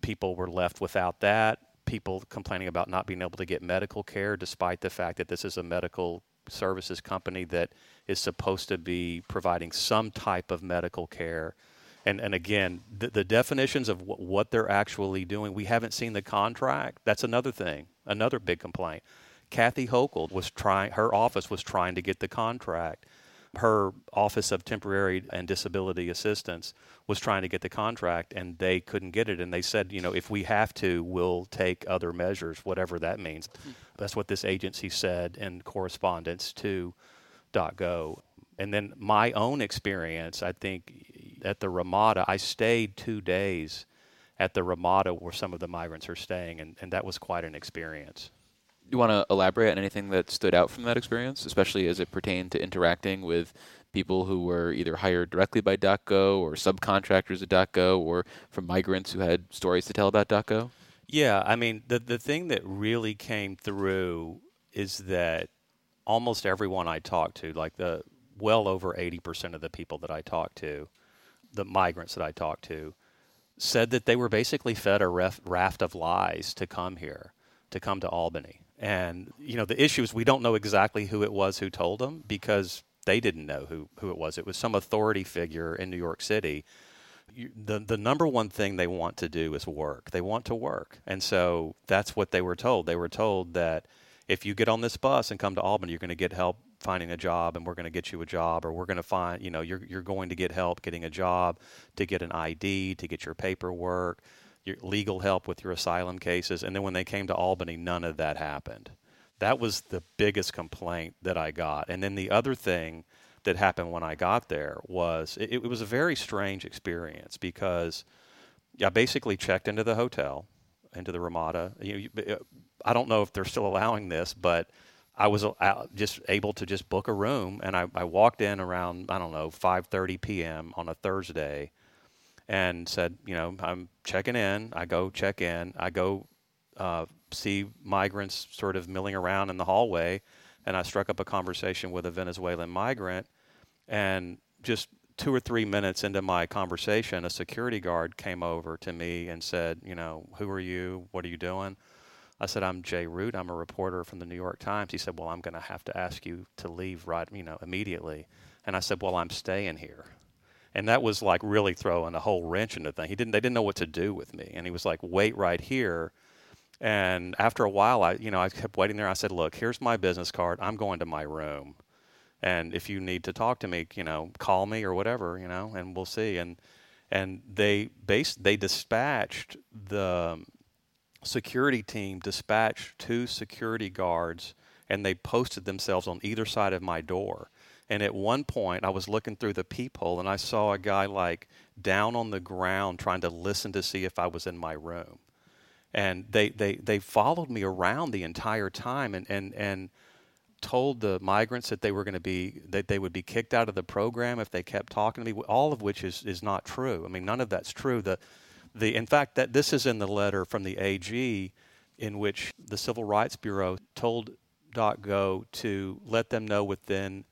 people 0.00 0.34
were 0.34 0.48
left 0.48 0.80
without 0.80 1.20
that. 1.20 1.58
People 1.84 2.22
complaining 2.28 2.68
about 2.68 2.88
not 2.88 3.06
being 3.06 3.22
able 3.22 3.38
to 3.38 3.44
get 3.46 3.62
medical 3.62 4.02
care, 4.02 4.36
despite 4.36 4.80
the 4.80 4.90
fact 4.90 5.18
that 5.18 5.28
this 5.28 5.44
is 5.44 5.56
a 5.56 5.62
medical 5.62 6.22
services 6.48 7.00
company 7.00 7.44
that 7.44 7.70
is 8.06 8.18
supposed 8.18 8.68
to 8.68 8.78
be 8.78 9.22
providing 9.28 9.72
some 9.72 10.10
type 10.10 10.50
of 10.50 10.62
medical 10.62 11.06
care. 11.06 11.54
And, 12.04 12.20
and 12.20 12.34
again, 12.34 12.80
the, 12.90 13.10
the 13.10 13.24
definitions 13.24 13.88
of 13.88 13.98
w- 13.98 14.16
what 14.16 14.50
they're 14.50 14.70
actually 14.70 15.24
doing, 15.24 15.54
we 15.54 15.66
haven't 15.66 15.94
seen 15.94 16.14
the 16.14 16.22
contract. 16.22 16.98
That's 17.04 17.22
another 17.22 17.52
thing, 17.52 17.86
another 18.04 18.40
big 18.40 18.58
complaint. 18.58 19.02
Kathy 19.50 19.86
Hochul 19.86 20.32
was 20.32 20.50
trying, 20.50 20.92
her 20.92 21.14
office 21.14 21.50
was 21.50 21.62
trying 21.62 21.94
to 21.94 22.02
get 22.02 22.18
the 22.18 22.28
contract 22.28 23.06
her 23.56 23.92
Office 24.12 24.50
of 24.50 24.64
Temporary 24.64 25.22
and 25.30 25.46
Disability 25.46 26.08
Assistance 26.08 26.72
was 27.06 27.20
trying 27.20 27.42
to 27.42 27.48
get 27.48 27.60
the 27.60 27.68
contract 27.68 28.32
and 28.34 28.56
they 28.58 28.80
couldn't 28.80 29.10
get 29.10 29.28
it. 29.28 29.40
And 29.40 29.52
they 29.52 29.62
said, 29.62 29.92
you 29.92 30.00
know, 30.00 30.14
if 30.14 30.30
we 30.30 30.44
have 30.44 30.72
to, 30.74 31.02
we'll 31.02 31.44
take 31.46 31.84
other 31.86 32.12
measures, 32.12 32.60
whatever 32.64 32.98
that 32.98 33.20
means. 33.20 33.48
That's 33.98 34.16
what 34.16 34.28
this 34.28 34.44
agency 34.44 34.88
said 34.88 35.36
in 35.36 35.62
correspondence 35.62 36.52
to 36.54 36.94
DocGo. 37.52 38.22
And 38.58 38.72
then 38.72 38.94
my 38.96 39.32
own 39.32 39.60
experience, 39.60 40.42
I 40.42 40.52
think 40.52 41.40
at 41.44 41.60
the 41.60 41.68
Ramada, 41.68 42.24
I 42.26 42.38
stayed 42.38 42.96
two 42.96 43.20
days 43.20 43.84
at 44.38 44.54
the 44.54 44.62
Ramada 44.62 45.12
where 45.12 45.32
some 45.32 45.52
of 45.52 45.60
the 45.60 45.68
migrants 45.68 46.08
are 46.08 46.16
staying, 46.16 46.60
and, 46.60 46.76
and 46.80 46.92
that 46.92 47.04
was 47.04 47.18
quite 47.18 47.44
an 47.44 47.54
experience 47.54 48.30
you 48.92 48.98
want 48.98 49.10
to 49.10 49.26
elaborate 49.30 49.72
on 49.72 49.78
anything 49.78 50.10
that 50.10 50.30
stood 50.30 50.54
out 50.54 50.70
from 50.70 50.84
that 50.84 50.98
experience, 50.98 51.46
especially 51.46 51.88
as 51.88 51.98
it 51.98 52.10
pertained 52.10 52.52
to 52.52 52.62
interacting 52.62 53.22
with 53.22 53.54
people 53.92 54.26
who 54.26 54.44
were 54.44 54.72
either 54.72 54.96
hired 54.96 55.30
directly 55.30 55.60
by 55.60 55.76
DocGo 55.76 56.38
or 56.38 56.52
subcontractors 56.52 57.42
at 57.42 57.48
DocGo 57.48 57.98
or 57.98 58.24
from 58.50 58.66
migrants 58.66 59.12
who 59.12 59.20
had 59.20 59.44
stories 59.50 59.86
to 59.86 59.92
tell 59.92 60.08
about 60.08 60.28
DocGo? 60.28 60.70
Yeah, 61.06 61.42
I 61.44 61.56
mean, 61.56 61.82
the, 61.88 61.98
the 61.98 62.18
thing 62.18 62.48
that 62.48 62.62
really 62.64 63.14
came 63.14 63.56
through 63.56 64.40
is 64.72 64.98
that 64.98 65.48
almost 66.06 66.46
everyone 66.46 66.88
I 66.88 66.98
talked 66.98 67.36
to, 67.38 67.52
like 67.52 67.76
the 67.76 68.02
well 68.38 68.68
over 68.68 68.94
80% 68.94 69.54
of 69.54 69.60
the 69.60 69.70
people 69.70 69.98
that 69.98 70.10
I 70.10 70.20
talked 70.20 70.56
to, 70.56 70.88
the 71.52 71.64
migrants 71.64 72.14
that 72.14 72.24
I 72.24 72.32
talked 72.32 72.64
to, 72.64 72.94
said 73.58 73.90
that 73.90 74.06
they 74.06 74.16
were 74.16 74.30
basically 74.30 74.74
fed 74.74 75.02
a 75.02 75.08
raft 75.08 75.82
of 75.82 75.94
lies 75.94 76.54
to 76.54 76.66
come 76.66 76.96
here, 76.96 77.32
to 77.70 77.78
come 77.78 78.00
to 78.00 78.08
Albany. 78.08 78.61
And 78.82 79.32
you 79.38 79.56
know, 79.56 79.64
the 79.64 79.80
issue 79.82 80.02
is 80.02 80.12
we 80.12 80.24
don't 80.24 80.42
know 80.42 80.56
exactly 80.56 81.06
who 81.06 81.22
it 81.22 81.32
was 81.32 81.60
who 81.60 81.70
told 81.70 82.00
them 82.00 82.24
because 82.26 82.82
they 83.06 83.20
didn't 83.20 83.46
know 83.46 83.66
who, 83.68 83.88
who 84.00 84.10
it 84.10 84.18
was. 84.18 84.36
It 84.36 84.44
was 84.44 84.56
some 84.56 84.74
authority 84.74 85.22
figure 85.22 85.74
in 85.74 85.88
New 85.88 85.96
York 85.96 86.20
City. 86.20 86.64
You, 87.32 87.50
the 87.56 87.78
the 87.78 87.96
number 87.96 88.26
one 88.26 88.48
thing 88.50 88.76
they 88.76 88.88
want 88.88 89.16
to 89.18 89.28
do 89.28 89.54
is 89.54 89.66
work. 89.68 90.10
They 90.10 90.20
want 90.20 90.44
to 90.46 90.54
work, 90.54 90.98
and 91.06 91.22
so 91.22 91.76
that's 91.86 92.14
what 92.14 92.32
they 92.32 92.42
were 92.42 92.56
told. 92.56 92.86
They 92.86 92.96
were 92.96 93.08
told 93.08 93.54
that 93.54 93.86
if 94.28 94.44
you 94.44 94.54
get 94.54 94.68
on 94.68 94.80
this 94.82 94.96
bus 94.96 95.30
and 95.30 95.40
come 95.40 95.54
to 95.54 95.60
Albany, 95.62 95.92
you're 95.92 95.98
going 95.98 96.10
to 96.10 96.14
get 96.14 96.32
help 96.32 96.58
finding 96.80 97.10
a 97.10 97.16
job, 97.16 97.56
and 97.56 97.64
we're 97.64 97.74
going 97.74 97.84
to 97.84 97.90
get 97.90 98.12
you 98.12 98.20
a 98.20 98.26
job, 98.26 98.66
or 98.66 98.72
we're 98.72 98.84
going 98.84 98.98
to 98.98 99.02
find 99.02 99.40
you 99.40 99.50
know 99.50 99.62
you're 99.62 99.82
you're 99.88 100.02
going 100.02 100.28
to 100.28 100.34
get 100.34 100.52
help 100.52 100.82
getting 100.82 101.04
a 101.04 101.10
job, 101.10 101.58
to 101.96 102.04
get 102.04 102.20
an 102.20 102.32
ID, 102.32 102.96
to 102.96 103.08
get 103.08 103.24
your 103.24 103.34
paperwork 103.34 104.18
your 104.64 104.76
legal 104.82 105.20
help 105.20 105.48
with 105.48 105.64
your 105.64 105.72
asylum 105.72 106.18
cases. 106.18 106.62
And 106.62 106.74
then 106.74 106.82
when 106.82 106.94
they 106.94 107.04
came 107.04 107.26
to 107.26 107.34
Albany, 107.34 107.76
none 107.76 108.04
of 108.04 108.16
that 108.18 108.36
happened. 108.36 108.90
That 109.38 109.58
was 109.58 109.82
the 109.82 110.02
biggest 110.16 110.52
complaint 110.52 111.16
that 111.22 111.36
I 111.36 111.50
got. 111.50 111.86
And 111.88 112.02
then 112.02 112.14
the 112.14 112.30
other 112.30 112.54
thing 112.54 113.04
that 113.44 113.56
happened 113.56 113.90
when 113.90 114.02
I 114.04 114.14
got 114.14 114.48
there 114.48 114.80
was 114.84 115.36
it, 115.40 115.52
it 115.52 115.68
was 115.68 115.80
a 115.80 115.86
very 115.86 116.14
strange 116.14 116.64
experience 116.64 117.36
because 117.36 118.04
I 118.84 118.88
basically 118.88 119.36
checked 119.36 119.68
into 119.68 119.84
the 119.84 119.96
hotel, 119.96 120.46
into 120.94 121.12
the 121.12 121.20
Ramada. 121.20 121.72
You, 121.80 122.08
uh, 122.16 122.36
I 122.84 122.92
don't 122.92 123.08
know 123.08 123.22
if 123.22 123.32
they're 123.32 123.44
still 123.44 123.66
allowing 123.66 124.08
this, 124.08 124.32
but 124.32 124.70
I 125.16 125.26
was 125.26 125.44
uh, 125.44 125.86
just 125.94 126.20
able 126.28 126.52
to 126.54 126.64
just 126.64 126.88
book 126.88 127.08
a 127.08 127.12
room, 127.12 127.60
and 127.62 127.76
I, 127.76 127.86
I 127.94 128.04
walked 128.04 128.40
in 128.40 128.60
around 128.60 129.10
I 129.10 129.18
don't 129.18 129.32
know 129.32 129.50
5:30 129.50 130.20
p.m. 130.20 130.72
on 130.76 130.88
a 130.88 130.94
Thursday, 130.94 131.72
and 132.48 132.88
said, 132.88 133.16
you 133.26 133.34
know, 133.34 133.54
I'm 133.60 133.88
checking 134.04 134.36
in. 134.36 134.72
I 134.74 134.84
go 134.84 135.10
check 135.10 135.40
in. 135.40 135.74
I 135.76 135.90
go 135.90 136.26
uh, 136.76 137.06
see 137.30 137.66
migrants 137.82 138.48
sort 138.50 138.76
of 138.76 138.88
milling 138.88 139.14
around 139.14 139.50
in 139.50 139.56
the 139.56 139.64
hallway, 139.64 140.20
and 140.66 140.76
I 140.76 140.82
struck 140.82 141.08
up 141.08 141.20
a 141.20 141.24
conversation 141.24 141.90
with 141.90 142.06
a 142.06 142.10
Venezuelan 142.10 142.70
migrant, 142.70 143.26
and 143.88 144.38
just 144.62 144.88
two 145.16 145.34
or 145.34 145.40
three 145.40 145.64
minutes 145.64 146.04
into 146.04 146.22
my 146.22 146.46
conversation, 146.46 147.24
a 147.24 147.30
security 147.30 147.80
guard 147.80 148.16
came 148.16 148.42
over 148.42 148.76
to 148.78 148.92
me 148.92 149.28
and 149.28 149.42
said, 149.42 149.80
you 149.84 149.94
know, 149.94 150.26
who 150.38 150.48
are 150.50 150.60
you? 150.60 151.08
What 151.10 151.24
are 151.24 151.28
you 151.28 151.36
doing? 151.36 151.76
I 152.40 152.46
said, 152.46 152.64
I'm 152.64 152.82
Jay 152.82 153.06
Root. 153.06 153.36
I'm 153.36 153.50
a 153.50 153.54
reporter 153.54 154.02
from 154.02 154.18
the 154.18 154.26
New 154.26 154.34
York 154.34 154.58
Times. 154.58 154.90
He 154.90 154.98
said, 154.98 155.16
Well, 155.16 155.28
I'm 155.28 155.40
going 155.40 155.54
to 155.54 155.60
have 155.60 155.84
to 155.84 155.96
ask 155.96 156.26
you 156.26 156.46
to 156.56 156.68
leave 156.68 157.06
right, 157.06 157.28
you 157.32 157.44
know, 157.44 157.56
immediately. 157.62 158.26
And 158.66 158.74
I 158.74 158.80
said, 158.80 159.00
Well, 159.00 159.14
I'm 159.14 159.30
staying 159.30 159.76
here. 159.76 160.06
And 160.74 160.88
that 160.88 161.02
was 161.02 161.22
like 161.22 161.40
really 161.42 161.74
throwing 161.74 162.14
a 162.14 162.20
whole 162.20 162.44
wrench 162.44 162.76
into 162.76 162.92
thing. 162.92 163.08
He 163.08 163.16
didn't, 163.16 163.32
they 163.32 163.40
didn't 163.40 163.54
know 163.54 163.62
what 163.62 163.76
to 163.76 163.86
do 163.86 164.14
with 164.14 164.34
me. 164.34 164.50
And 164.54 164.66
he 164.66 164.70
was 164.70 164.84
like, 164.84 165.00
Wait 165.02 165.36
right 165.36 165.60
here. 165.60 166.12
And 166.80 167.36
after 167.38 167.64
a 167.64 167.70
while, 167.70 168.02
I, 168.02 168.14
you 168.14 168.30
know, 168.30 168.40
I 168.40 168.48
kept 168.48 168.76
waiting 168.76 168.96
there. 168.96 169.08
I 169.08 169.12
said, 169.12 169.32
Look, 169.32 169.54
here's 169.54 169.80
my 169.80 169.96
business 169.96 170.30
card. 170.30 170.58
I'm 170.62 170.76
going 170.76 170.98
to 171.00 171.06
my 171.06 171.22
room. 171.22 171.74
And 172.42 172.74
if 172.74 172.88
you 172.88 173.00
need 173.00 173.24
to 173.24 173.32
talk 173.32 173.60
to 173.60 173.68
me, 173.68 173.86
you 173.94 174.02
know, 174.02 174.30
call 174.38 174.66
me 174.66 174.82
or 174.82 174.94
whatever, 174.94 175.38
you 175.38 175.46
know, 175.46 175.72
and 175.76 175.94
we'll 175.94 176.06
see. 176.06 176.38
And, 176.38 176.56
and 177.10 177.42
they 177.52 177.90
based, 178.04 178.42
they 178.42 178.56
dispatched 178.56 179.56
the 179.72 180.32
um, 180.32 180.46
security 181.24 181.82
team 181.82 182.18
dispatched 182.18 182.98
two 182.98 183.26
security 183.26 183.90
guards 183.90 184.54
and 184.88 185.06
they 185.06 185.14
posted 185.14 185.64
themselves 185.64 186.06
on 186.06 186.20
either 186.22 186.44
side 186.44 186.72
of 186.72 186.82
my 186.82 187.00
door. 187.00 187.50
And 187.92 188.02
at 188.02 188.14
one 188.14 188.44
point, 188.44 188.86
I 188.86 188.88
was 188.88 189.06
looking 189.06 189.36
through 189.36 189.52
the 189.52 189.64
peephole 189.64 190.18
and 190.18 190.26
I 190.26 190.36
saw 190.36 190.72
a 190.72 190.78
guy 190.78 191.04
like 191.04 191.46
down 191.78 192.16
on 192.16 192.30
the 192.30 192.40
ground 192.40 192.98
trying 192.98 193.20
to 193.20 193.28
listen 193.28 193.70
to 193.72 193.82
see 193.82 194.06
if 194.06 194.18
I 194.18 194.28
was 194.28 194.46
in 194.46 194.56
my 194.56 194.72
room. 194.72 195.18
And 195.92 196.24
they, 196.30 196.48
they, 196.48 196.76
they 196.76 197.00
followed 197.00 197.50
me 197.50 197.62
around 197.62 198.12
the 198.12 198.22
entire 198.22 198.70
time 198.70 199.14
and, 199.14 199.26
and, 199.28 199.52
and 199.52 199.90
told 200.62 201.02
the 201.02 201.18
migrants 201.20 201.68
that 201.68 201.82
they 201.82 201.92
were 201.92 202.02
going 202.02 202.14
to 202.14 202.20
be 202.20 202.62
that 202.70 202.88
they 202.88 202.98
would 202.98 203.12
be 203.12 203.20
kicked 203.20 203.52
out 203.52 203.68
of 203.68 203.74
the 203.74 203.82
program 203.82 204.40
if 204.40 204.50
they 204.50 204.62
kept 204.62 204.90
talking 204.90 205.22
to 205.22 205.30
me. 205.30 205.38
All 205.42 205.70
of 205.70 205.82
which 205.82 206.02
is, 206.02 206.22
is 206.24 206.42
not 206.42 206.64
true. 206.64 207.04
I 207.04 207.08
mean, 207.08 207.26
none 207.26 207.42
of 207.42 207.50
that's 207.50 207.74
true. 207.74 208.00
The 208.00 208.18
the, 208.74 208.96
in 208.96 209.04
fact, 209.04 209.34
that 209.34 209.52
this 209.52 209.74
is 209.74 209.84
in 209.84 209.98
the 209.98 210.08
letter 210.08 210.46
from 210.46 210.62
the 210.62 210.78
AG 210.78 211.52
in 211.98 212.18
which 212.18 212.52
the 212.58 212.78
Civil 212.78 213.04
Rights 213.04 213.36
Bureau 213.36 213.76
told 213.94 214.30
DocGo 214.74 215.44
to 215.52 216.00
let 216.06 216.30
them 216.30 216.48
know 216.48 216.64
within 216.64 217.26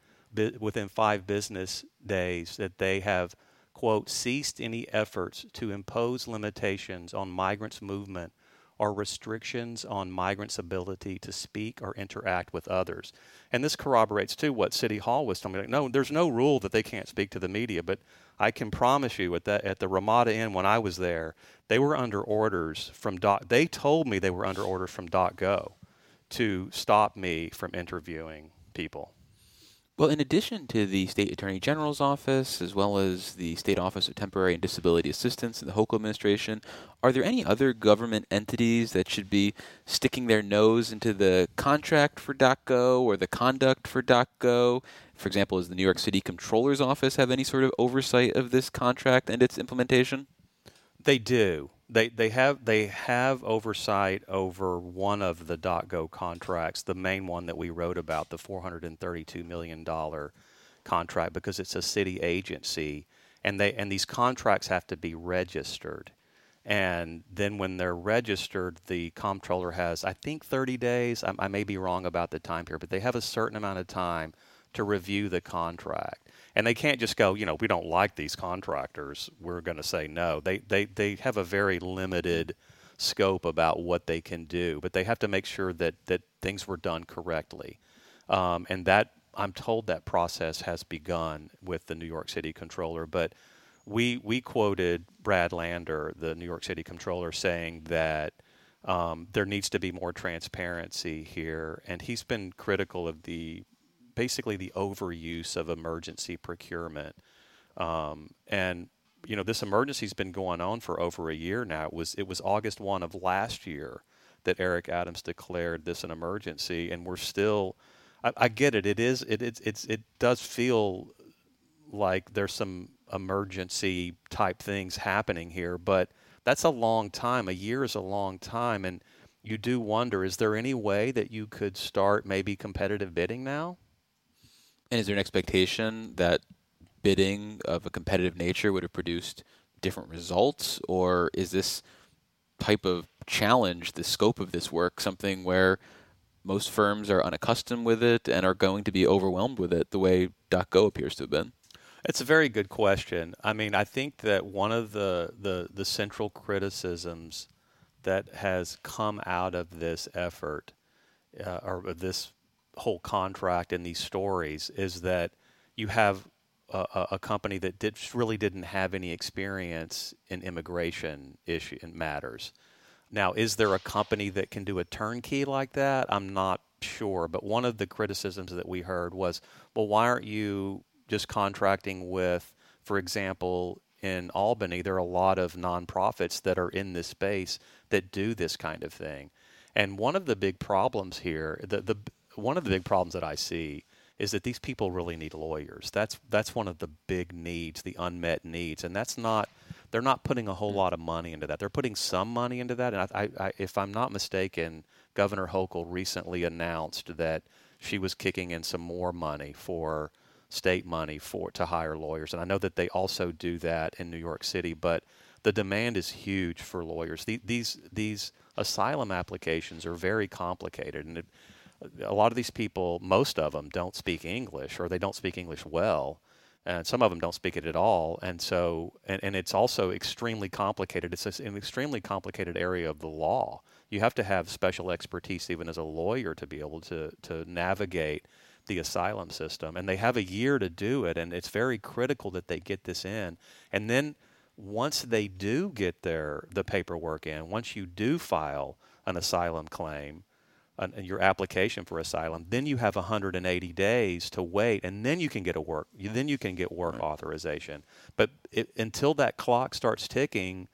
within 0.59 0.89
five 0.89 1.27
business 1.27 1.85
days 2.05 2.57
that 2.57 2.79
they 2.79 3.01
have 3.01 3.35
quote 3.73 4.11
ceased 4.11 4.61
any 4.61 4.89
efforts 4.93 5.47
to 5.53 5.71
impose 5.71 6.29
limitations 6.29 7.15
on 7.15 7.31
migrants' 7.31 7.81
movement 7.81 8.33
or 8.79 8.95
restrictions 8.95 9.85
on 9.85 10.11
migrants' 10.11 10.59
ability 10.59 11.19
to 11.19 11.31
speak 11.31 11.81
or 11.83 11.95
interact 11.97 12.53
with 12.53 12.67
others. 12.67 13.13
And 13.53 13.63
this 13.63 13.77
corroborates 13.77 14.35
too 14.35 14.55
what 14.55 14.73
City 14.73 14.97
Hall 14.97 15.27
was 15.27 15.39
telling 15.39 15.55
me. 15.55 15.61
Like, 15.61 15.69
no, 15.69 15.89
there's 15.89 16.11
no 16.11 16.29
rule 16.29 16.61
that 16.61 16.73
they 16.73 16.83
can't 16.83 17.07
speak 17.07 17.29
to 17.31 17.39
the 17.39 17.49
media, 17.49 17.83
but 17.83 17.99
I 18.39 18.51
can 18.51 18.71
promise 18.71 19.19
you 19.19 19.35
at 19.35 19.45
that 19.45 19.67
at 19.67 19.81
the 19.81 19.89
Ramada 19.89 20.35
Inn 20.35 20.55
when 20.55 20.65
I 20.65 20.79
was 20.79 20.97
there, 20.97 21.35
they 21.69 21.79
were 21.79 21.95
under 21.95 22.23
orders 22.23 22.91
from 22.95 23.19
Doc. 23.19 23.49
They 23.49 23.67
told 23.67 24.09
me 24.09 24.19
they 24.19 24.31
were 24.31 24.47
under 24.47 24.63
orders 24.63 24.91
from 24.91 25.11
DocGo 25.11 25.73
to 26.31 26.71
stop 26.73 27.19
me 27.19 27.51
from 27.51 27.73
interviewing 27.75 28.51
people. 28.73 29.13
Well, 29.99 30.09
in 30.09 30.19
addition 30.19 30.67
to 30.69 30.87
the 30.87 31.07
State 31.09 31.31
Attorney 31.31 31.61
General's 31.61 32.01
office, 32.01 32.63
as 32.63 32.75
well 32.75 32.97
as 32.97 33.35
the 33.35 33.55
State 33.57 33.79
Office 33.79 34.09
of 34.09 34.15
Temporary 34.15 34.55
and 34.55 34.63
Disability 34.63 35.11
Assistance 35.11 35.61
and 35.61 35.71
the 35.71 35.75
Hochul 35.75 35.97
administration, 35.97 36.63
are 37.03 37.13
there 37.13 37.23
any 37.23 37.45
other 37.45 37.75
government 37.75 38.27
entities 38.31 38.93
that 38.93 39.11
should 39.11 39.29
be 39.29 39.53
sticking 39.85 40.27
their 40.27 40.41
nose 40.41 40.91
into 40.91 41.13
the 41.13 41.49
contract 41.57 42.19
for 42.19 42.33
DocGo 42.33 43.01
or 43.03 43.19
the 43.19 43.27
conduct 43.27 43.87
for 43.87 44.03
DocGo? 44.03 44.83
For 45.15 45.27
example, 45.27 45.59
does 45.59 45.69
the 45.69 45.75
New 45.75 45.83
York 45.83 45.99
City 45.99 46.23
Comptroller's 46.23 46.81
Office 46.81 47.17
have 47.17 47.31
any 47.31 47.45
sort 47.45 47.65
of 47.65 47.73
oversight 47.79 48.35
of 48.35 48.53
this 48.53 48.71
contract 48.71 49.29
and 49.29 49.43
its 49.43 49.59
implementation? 49.59 50.29
They 51.03 51.19
do. 51.19 51.71
They 51.93 52.09
they 52.09 52.29
have 52.29 52.65
they 52.65 52.87
have 52.87 53.43
oversight 53.43 54.23
over 54.29 54.79
one 54.79 55.23
of 55.23 55.49
the 55.49 55.59
DocGo 55.59 56.11
contracts, 56.11 56.83
the 56.83 56.95
main 56.95 57.27
one 57.27 57.47
that 57.47 57.59
we 57.59 57.71
wrote 57.71 57.99
about, 57.99 58.31
the 58.31 58.39
432 58.39 59.43
million 59.43 59.83
dollar 59.83 60.33
contract, 60.85 61.33
because 61.33 61.59
it's 61.59 61.75
a 61.75 61.83
city 61.83 62.19
agency, 62.21 63.07
and 63.43 63.61
they 63.61 63.73
and 63.75 63.91
these 63.91 64.05
contracts 64.05 64.69
have 64.69 64.87
to 64.89 64.97
be 64.97 65.15
registered. 65.15 66.13
And 66.65 67.25
then 67.33 67.59
when 67.59 67.79
they're 67.79 67.97
registered, 67.97 68.79
the 68.87 69.11
comptroller 69.11 69.73
has, 69.73 70.05
I 70.05 70.13
think, 70.13 70.45
30 70.45 70.77
days. 70.77 71.25
I, 71.25 71.33
I 71.39 71.49
may 71.49 71.65
be 71.65 71.79
wrong 71.79 72.07
about 72.07 72.31
the 72.31 72.39
time 72.39 72.67
period, 72.67 72.81
but 72.81 72.91
they 72.91 73.01
have 73.01 73.17
a 73.17 73.23
certain 73.23 73.57
amount 73.57 73.79
of 73.79 73.87
time 73.87 74.35
to 74.75 74.85
review 74.85 75.29
the 75.29 75.41
contract. 75.41 76.29
And 76.55 76.67
they 76.67 76.75
can't 76.75 76.99
just 76.99 77.17
go, 77.17 77.35
you 77.35 77.47
know, 77.47 77.57
we 77.61 77.69
don't 77.69 77.87
like 77.87 78.17
these 78.17 78.35
contractors, 78.35 79.31
we're 79.41 79.61
going 79.61 79.77
to 79.77 79.83
say 79.83 80.09
no. 80.09 80.41
They, 80.41 80.59
they, 80.59 80.87
they 80.87 81.15
have 81.17 81.37
a 81.37 81.45
very 81.45 81.79
limited 81.79 82.55
scope 82.99 83.45
about 83.45 83.81
what 83.81 84.07
they 84.07 84.21
can 84.21 84.45
do, 84.45 84.81
but 84.83 84.93
they 84.93 85.05
have 85.05 85.19
to 85.21 85.29
make 85.29 85.47
sure 85.47 85.73
that, 85.73 85.95
that 86.07 86.23
things 86.43 86.67
were 86.67 86.77
done 86.77 87.05
correctly. 87.05 87.79
Um, 88.29 88.67
and 88.69 88.85
that, 88.87 89.13
I'm 89.35 89.53
told 89.53 89.87
that 89.87 90.05
process 90.05 90.63
has 90.63 90.83
begun 90.83 91.51
with 91.63 91.87
the 91.87 91.95
New 91.95 92.07
York 92.07 92.29
City 92.29 92.53
comptroller, 92.53 93.07
but 93.07 93.33
we, 93.87 94.21
we 94.23 94.41
quoted 94.41 95.05
Brad 95.23 95.53
Lander, 95.53 96.13
the 96.17 96.35
New 96.35 96.45
York 96.45 96.65
City 96.65 96.83
comptroller, 96.83 97.33
saying 97.33 97.83
that 97.89 98.35
um, 98.85 99.29
there 99.33 99.47
needs 99.47 99.69
to 99.71 99.79
be 99.79 99.93
more 99.93 100.13
transparency 100.13 101.23
here, 101.23 101.83
and 101.87 102.03
he's 102.03 102.23
been 102.23 102.53
critical 102.53 103.07
of 103.07 103.23
the 103.23 103.63
basically 104.21 104.55
the 104.55 104.71
overuse 104.77 105.57
of 105.57 105.71
emergency 105.71 106.37
procurement. 106.37 107.17
Um, 107.79 108.29
and 108.49 108.91
you 109.25 109.35
know, 109.35 109.43
this 109.43 109.63
emergency's 109.63 110.13
been 110.13 110.31
going 110.31 110.61
on 110.61 110.81
for 110.81 111.01
over 111.01 111.31
a 111.31 111.35
year 111.35 111.65
now. 111.65 111.87
It 111.87 111.95
was 111.95 112.15
it 112.19 112.29
was 112.29 112.39
August 112.45 112.81
one 112.81 113.03
of 113.03 113.15
last 113.15 113.67
year 113.67 114.03
that 114.45 114.61
Eric 114.61 114.91
Adams 114.91 115.23
declared 115.23 115.87
this 115.87 116.05
an 116.05 116.11
emergency, 116.11 116.91
and 116.91 117.07
we're 117.07 117.17
still. 117.17 117.77
I, 118.23 118.33
I 118.37 118.49
get 118.49 118.75
it. 118.75 118.85
It 118.85 119.01
is. 119.01 119.23
It 119.23 119.41
it's, 119.41 119.61
it's 119.61 119.87
it 119.87 120.03
does 120.19 120.43
feel 120.43 121.15
like 121.91 122.35
there's 122.35 122.53
some 122.53 122.91
emergency 123.11 124.17
type 124.29 124.59
things 124.59 124.97
happening 124.97 125.49
here, 125.49 125.79
but 125.79 126.11
that's 126.45 126.65
a 126.65 126.69
long 126.69 127.09
time. 127.09 127.49
A 127.49 127.53
year 127.53 127.85
is 127.85 127.95
a 127.95 128.03
long 128.03 128.39
time, 128.39 128.85
and 128.85 129.03
you 129.43 129.57
do 129.57 129.81
wonder: 129.81 130.25
is 130.25 130.37
there 130.37 130.55
any 130.55 130.75
way 130.75 131.11
that 131.11 131.31
you 131.31 131.47
could 131.47 131.79
start 131.79 132.27
maybe 132.27 132.55
competitive 132.55 133.15
bidding 133.15 133.43
now? 133.43 133.79
And 134.91 135.01
is 135.01 135.07
there 135.07 135.15
an 135.15 135.21
expectation 135.21 136.15
that 136.17 136.41
bidding 137.03 137.61
of 137.65 137.87
a 137.87 137.91
competitive 137.91 138.37
nature 138.37 138.73
would 138.73 138.83
have 138.83 138.93
produced 138.93 139.45
different 139.81 140.11
results, 140.11 140.81
or 140.89 141.31
is 141.33 141.51
this 141.51 141.83
type 142.59 142.85
of 142.85 143.07
challenge, 143.27 143.93
the 143.93 144.05
scope 144.05 144.39
of 144.39 144.53
this 144.53 144.71
work, 144.71 145.01
something 145.01 145.45
where 145.45 145.79
most 146.45 146.71
firms 146.71 147.11
are 147.11 147.23
unaccustomed 147.23 147.87
with 147.87 148.03
it 148.03 148.29
and 148.29 148.45
are 148.45 148.55
going 148.55 148.85
to 148.85 148.93
be 148.93 149.07
overwhelmed 149.07 149.59
with 149.59 149.73
it 149.73 149.91
the 149.91 149.99
way 149.99 150.29
DocGo 150.51 150.87
appears 150.87 151.15
to 151.17 151.25
have 151.25 151.31
been? 151.31 151.53
It's 152.05 152.21
a 152.21 152.25
very 152.25 152.49
good 152.49 152.69
question. 152.69 153.35
I 153.45 153.53
mean, 153.53 153.75
I 153.75 153.85
think 153.85 154.19
that 154.19 154.47
one 154.47 154.73
of 154.73 154.93
the, 154.93 155.33
the, 155.39 155.69
the 155.73 155.85
central 155.85 156.31
criticisms 156.31 157.49
that 158.03 158.35
has 158.37 158.79
come 158.83 159.21
out 159.27 159.55
of 159.55 159.81
this 159.81 160.09
effort 160.15 160.73
uh, 161.45 161.61
or 161.63 161.93
this 161.95 162.33
whole 162.77 163.01
contract 163.01 163.73
and 163.73 163.85
these 163.85 163.99
stories 163.99 164.71
is 164.71 165.03
that 165.03 165.33
you 165.77 165.89
have 165.89 166.29
a, 166.73 167.07
a 167.13 167.19
company 167.19 167.59
that 167.59 167.79
did, 167.79 167.97
really 168.15 168.37
didn't 168.37 168.65
have 168.65 168.95
any 168.95 169.13
experience 169.13 170.15
in 170.29 170.43
immigration 170.43 171.39
issue 171.47 171.79
matters. 171.93 172.53
Now, 173.11 173.33
is 173.33 173.57
there 173.57 173.75
a 173.75 173.81
company 173.81 174.29
that 174.31 174.51
can 174.51 174.65
do 174.65 174.79
a 174.79 174.85
turnkey 174.85 175.45
like 175.45 175.73
that? 175.73 176.07
I'm 176.09 176.33
not 176.33 176.61
sure, 176.81 177.27
but 177.29 177.43
one 177.43 177.65
of 177.65 177.79
the 177.79 177.87
criticisms 177.87 178.53
that 178.53 178.69
we 178.69 178.83
heard 178.83 179.15
was, 179.15 179.41
well, 179.75 179.89
why 179.89 180.07
aren't 180.07 180.27
you 180.27 180.85
just 181.09 181.27
contracting 181.27 182.09
with, 182.09 182.55
for 182.83 182.99
example, 182.99 183.83
in 184.01 184.31
Albany, 184.31 184.81
there 184.81 184.95
are 184.95 184.99
a 184.99 185.05
lot 185.05 185.39
of 185.39 185.55
nonprofits 185.55 186.41
that 186.43 186.59
are 186.59 186.71
in 186.71 186.93
this 186.93 187.09
space 187.09 187.59
that 187.91 188.11
do 188.11 188.35
this 188.35 188.57
kind 188.57 188.83
of 188.83 188.93
thing. 188.93 189.31
And 189.77 189.99
one 189.99 190.17
of 190.17 190.27
the 190.27 190.37
big 190.37 190.59
problems 190.59 191.19
here, 191.19 191.61
the, 191.67 191.81
the 191.83 191.97
one 192.35 192.57
of 192.57 192.65
the 192.65 192.71
big 192.71 192.85
problems 192.85 193.15
that 193.15 193.25
I 193.25 193.35
see 193.35 193.85
is 194.19 194.33
that 194.33 194.43
these 194.43 194.59
people 194.59 194.93
really 194.93 195.17
need 195.17 195.33
lawyers. 195.33 195.91
That's 195.91 196.21
that's 196.29 196.55
one 196.55 196.69
of 196.69 196.79
the 196.79 196.89
big 197.07 197.33
needs, 197.33 197.83
the 197.83 197.97
unmet 197.99 198.45
needs, 198.45 198.85
and 198.85 198.95
that's 198.95 199.17
not. 199.17 199.49
They're 199.91 200.03
not 200.03 200.23
putting 200.23 200.47
a 200.47 200.55
whole 200.55 200.73
mm. 200.73 200.77
lot 200.77 200.93
of 200.93 201.01
money 201.01 201.33
into 201.33 201.47
that. 201.49 201.59
They're 201.59 201.69
putting 201.69 201.97
some 201.97 202.29
money 202.29 202.61
into 202.61 202.75
that, 202.77 202.93
and 202.95 203.03
I, 203.03 203.23
I, 203.23 203.47
I, 203.47 203.53
if 203.59 203.77
I'm 203.77 203.93
not 203.93 204.13
mistaken, 204.13 204.85
Governor 205.15 205.49
Hochul 205.49 205.85
recently 205.89 206.45
announced 206.45 207.17
that 207.17 207.43
she 207.79 207.99
was 207.99 208.15
kicking 208.15 208.51
in 208.51 208.63
some 208.63 208.83
more 208.83 209.13
money 209.13 209.53
for 209.53 210.13
state 210.51 210.85
money 210.85 211.19
for 211.19 211.51
to 211.53 211.67
hire 211.67 211.97
lawyers, 211.97 212.35
and 212.35 212.43
I 212.43 212.45
know 212.45 212.59
that 212.59 212.77
they 212.77 212.89
also 212.91 213.33
do 213.33 213.59
that 213.61 213.95
in 213.99 214.11
New 214.11 214.19
York 214.19 214.45
City, 214.45 214.75
but 214.75 215.03
the 215.43 215.53
demand 215.53 215.97
is 215.97 216.11
huge 216.11 216.61
for 216.61 216.85
lawyers. 216.85 217.25
The, 217.25 217.41
these 217.43 217.79
these 217.91 218.33
asylum 218.57 219.11
applications 219.11 219.87
are 219.87 219.95
very 219.95 220.29
complicated, 220.29 221.07
and 221.07 221.19
it, 221.19 221.27
a 222.03 222.15
lot 222.15 222.33
of 222.33 222.37
these 222.37 222.51
people, 222.51 222.99
most 223.03 223.39
of 223.39 223.53
them, 223.53 223.69
don't 223.71 223.95
speak 223.97 224.25
English 224.25 224.81
or 224.81 224.89
they 224.89 224.99
don't 224.99 225.15
speak 225.15 225.39
English 225.39 225.65
well. 225.67 226.21
And 226.67 226.87
some 226.87 227.03
of 227.03 227.11
them 227.11 227.21
don't 227.21 227.35
speak 227.35 227.57
it 227.57 227.65
at 227.67 227.77
all. 227.77 228.19
And 228.23 228.41
so, 228.41 228.93
and, 229.07 229.19
and 229.25 229.35
it's 229.35 229.55
also 229.55 229.91
extremely 229.91 230.49
complicated. 230.51 231.13
It's 231.13 231.41
an 231.41 231.57
extremely 231.57 232.01
complicated 232.01 232.57
area 232.57 232.89
of 232.91 232.99
the 233.01 233.09
law. 233.09 233.63
you 233.91 234.01
have 234.01 234.15
to 234.15 234.23
have 234.23 234.49
special 234.49 234.91
expertise 234.91 235.51
even 235.51 235.69
as 235.69 235.77
a 235.77 235.83
lawyer 235.83 236.35
to 236.35 236.47
be 236.47 236.61
able 236.61 236.81
to 236.81 237.11
to 237.23 237.45
navigate 237.51 238.27
the 238.67 238.79
asylum 238.79 239.31
system 239.31 239.77
and 239.77 239.89
they 239.89 239.97
have 239.97 240.17
a 240.17 240.23
year 240.23 240.59
to 240.59 240.71
do 240.71 241.05
it 241.05 241.17
and 241.19 241.33
it's 241.33 241.49
very 241.49 241.79
critical 241.79 242.31
that 242.31 242.47
they 242.49 242.61
get 242.61 242.85
this 242.85 243.05
in 243.05 243.37
and 243.73 243.91
then 243.91 244.15
once 244.57 245.03
they 245.03 245.27
do 245.27 245.71
get 245.71 246.03
their 246.03 246.45
the 246.55 246.63
paperwork 246.63 247.27
in 247.27 247.49
once 247.49 247.75
you 247.75 247.87
do 247.87 248.19
file 248.19 248.79
an 249.07 249.17
asylum 249.17 249.67
claim 249.67 250.23
an, 250.79 250.95
your 251.03 251.21
application 251.21 251.85
for 251.85 251.99
asylum 251.99 252.47
then 252.49 252.67
you 252.67 252.79
have 252.79 252.97
180 252.97 253.73
days 253.73 254.31
to 254.31 254.43
wait 254.43 254.85
and 254.85 255.05
then 255.05 255.21
you 255.21 255.29
can 255.29 255.43
get 255.43 255.57
a 255.57 255.61
work 255.61 255.89
then 255.99 256.29
you 256.29 256.39
can 256.39 256.55
get 256.55 256.73
work 256.73 256.95
right. 256.95 257.03
authorization. 257.03 257.85
But 258.17 258.31
it, 258.51 258.71
until 258.77 259.15
that 259.15 259.37
clock 259.37 259.75
starts 259.75 260.09
ticking 260.09 260.69